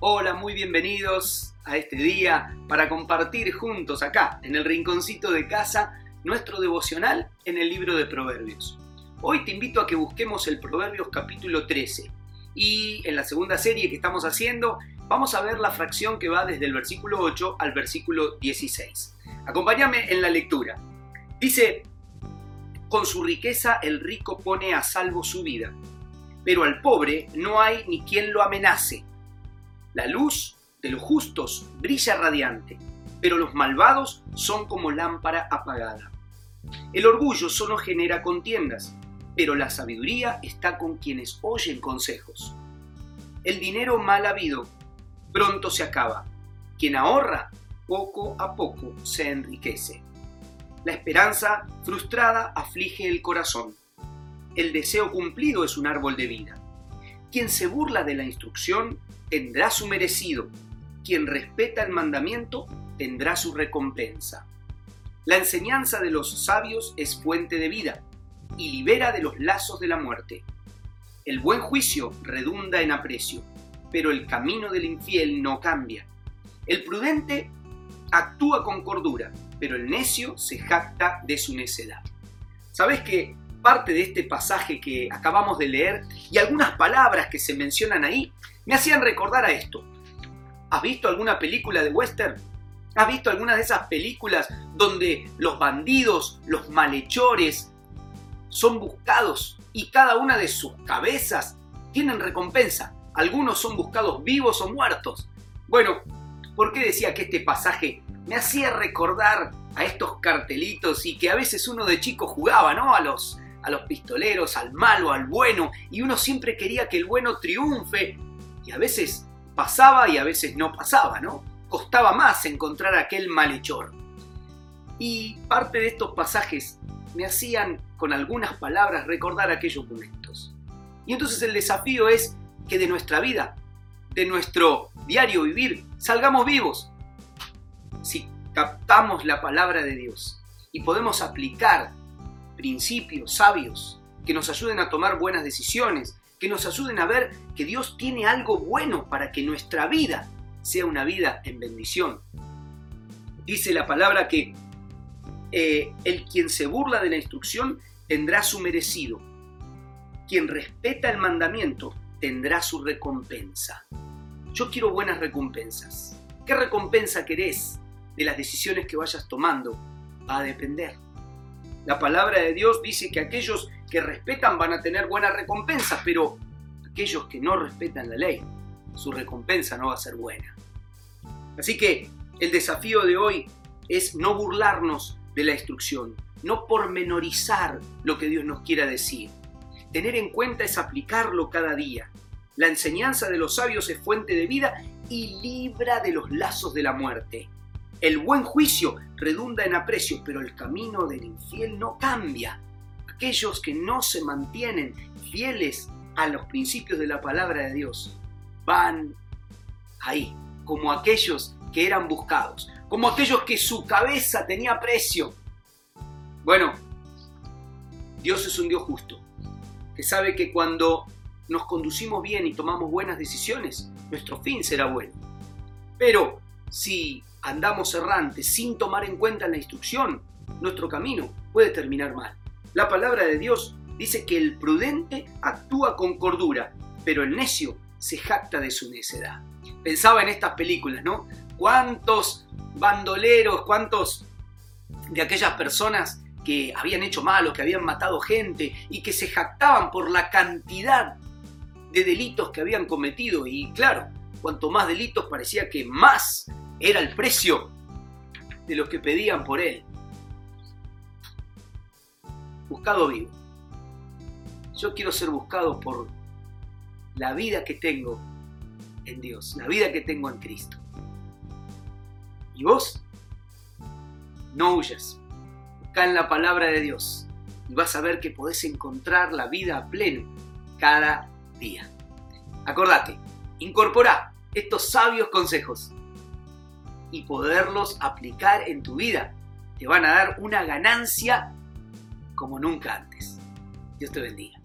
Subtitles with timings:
[0.00, 6.04] Hola, muy bienvenidos a este día para compartir juntos acá, en el rinconcito de casa,
[6.22, 8.78] nuestro devocional en el libro de Proverbios.
[9.22, 12.12] Hoy te invito a que busquemos el Proverbios capítulo 13
[12.54, 14.78] y en la segunda serie que estamos haciendo
[15.08, 19.16] vamos a ver la fracción que va desde el versículo 8 al versículo 16.
[19.46, 20.76] Acompáñame en la lectura.
[21.40, 21.84] Dice,
[22.90, 25.72] con su riqueza el rico pone a salvo su vida,
[26.44, 29.06] pero al pobre no hay ni quien lo amenace.
[29.96, 32.78] La luz de los justos brilla radiante,
[33.22, 36.10] pero los malvados son como lámpara apagada.
[36.92, 38.94] El orgullo solo genera contiendas,
[39.34, 42.54] pero la sabiduría está con quienes oyen consejos.
[43.42, 44.68] El dinero mal habido
[45.32, 46.26] pronto se acaba.
[46.78, 47.48] Quien ahorra,
[47.86, 50.02] poco a poco se enriquece.
[50.84, 53.74] La esperanza frustrada aflige el corazón.
[54.56, 56.60] El deseo cumplido es un árbol de vida.
[57.32, 58.98] Quien se burla de la instrucción
[59.28, 60.48] tendrá su merecido.
[61.04, 62.66] Quien respeta el mandamiento
[62.98, 64.46] tendrá su recompensa.
[65.24, 68.02] La enseñanza de los sabios es fuente de vida
[68.56, 70.44] y libera de los lazos de la muerte.
[71.24, 73.42] El buen juicio redunda en aprecio,
[73.90, 76.06] pero el camino del infiel no cambia.
[76.66, 77.50] El prudente
[78.12, 82.02] actúa con cordura, pero el necio se jacta de su necedad.
[82.70, 87.54] ¿Sabes que parte de este pasaje que acabamos de leer y algunas palabras que se
[87.54, 88.32] mencionan ahí
[88.66, 89.84] me hacían recordar a esto.
[90.70, 92.36] ¿Has visto alguna película de western?
[92.96, 97.72] ¿Has visto alguna de esas películas donde los bandidos, los malhechores,
[98.48, 101.56] son buscados y cada una de sus cabezas
[101.92, 102.92] tienen recompensa?
[103.14, 105.28] Algunos son buscados vivos o muertos.
[105.68, 106.00] Bueno,
[106.54, 111.34] ¿por qué decía que este pasaje me hacía recordar a estos cartelitos y que a
[111.36, 112.94] veces uno de chico jugaba, ¿no?
[112.94, 117.04] A los, a los pistoleros, al malo, al bueno, y uno siempre quería que el
[117.04, 118.18] bueno triunfe
[118.66, 121.42] y a veces pasaba y a veces no pasaba, ¿no?
[121.68, 123.94] Costaba más encontrar aquel malhechor.
[124.98, 126.78] Y parte de estos pasajes
[127.14, 130.52] me hacían con algunas palabras recordar aquellos momentos.
[131.06, 132.36] Y entonces el desafío es
[132.68, 133.56] que de nuestra vida,
[134.10, 136.90] de nuestro diario vivir, salgamos vivos.
[138.02, 141.92] Si captamos la palabra de Dios y podemos aplicar
[142.56, 147.64] principios sabios que nos ayuden a tomar buenas decisiones, que nos ayuden a ver que
[147.64, 150.28] Dios tiene algo bueno para que nuestra vida
[150.62, 152.20] sea una vida en bendición.
[153.44, 154.54] Dice la palabra que
[155.52, 159.20] eh, el quien se burla de la instrucción tendrá su merecido.
[160.28, 163.86] Quien respeta el mandamiento tendrá su recompensa.
[164.52, 166.20] Yo quiero buenas recompensas.
[166.44, 167.78] ¿Qué recompensa querés
[168.16, 169.78] de las decisiones que vayas tomando?
[170.28, 171.05] Va a depender.
[171.86, 176.36] La palabra de Dios dice que aquellos que respetan van a tener buenas recompensas, pero
[176.90, 178.42] aquellos que no respetan la ley,
[178.96, 180.52] su recompensa no va a ser buena.
[181.56, 182.10] Así que
[182.40, 183.46] el desafío de hoy
[183.88, 189.30] es no burlarnos de la instrucción, no pormenorizar lo que Dios nos quiera decir.
[189.92, 192.10] Tener en cuenta es aplicarlo cada día.
[192.56, 196.82] La enseñanza de los sabios es fuente de vida y libra de los lazos de
[196.82, 197.48] la muerte.
[198.00, 202.60] El buen juicio redunda en aprecio, pero el camino del infiel no cambia
[203.16, 204.94] aquellos que no se mantienen
[205.30, 208.16] fieles a los principios de la palabra de Dios
[208.66, 209.14] van
[210.00, 215.32] ahí, como aquellos que eran buscados, como aquellos que su cabeza tenía precio.
[216.44, 216.74] Bueno,
[218.22, 219.20] Dios es un Dios justo,
[219.94, 221.06] que sabe que cuando
[221.48, 225.12] nos conducimos bien y tomamos buenas decisiones, nuestro fin será bueno.
[225.96, 230.20] Pero si andamos errantes sin tomar en cuenta la instrucción,
[230.60, 232.34] nuestro camino puede terminar mal.
[232.74, 236.72] La palabra de Dios dice que el prudente actúa con cordura,
[237.04, 239.40] pero el necio se jacta de su necedad.
[239.84, 241.28] Pensaba en estas películas, ¿no?
[241.56, 244.26] ¿Cuántos bandoleros, cuántos
[245.10, 249.92] de aquellas personas que habían hecho malo, que habían matado gente y que se jactaban
[249.92, 251.14] por la cantidad
[251.92, 253.46] de delitos que habían cometido?
[253.46, 254.08] Y claro,
[254.42, 256.50] cuanto más delitos parecía que más
[256.80, 257.70] era el precio
[258.66, 259.84] de lo que pedían por él
[262.68, 263.30] buscado vivo.
[264.74, 266.08] Yo quiero ser buscado por
[267.14, 268.20] la vida que tengo
[269.04, 270.76] en Dios, la vida que tengo en Cristo.
[272.54, 273.00] ¿Y vos?
[274.54, 275.18] No huyas.
[275.80, 277.26] Busca en la palabra de Dios
[277.68, 280.28] y vas a ver que podés encontrar la vida a pleno
[280.78, 281.90] cada día.
[282.66, 283.18] Acordate,
[283.58, 285.92] incorpora estos sabios consejos
[287.10, 289.32] y poderlos aplicar en tu vida.
[289.78, 291.52] Te van a dar una ganancia
[292.34, 293.38] como nunca antes.
[293.98, 294.60] Dios te bendiga.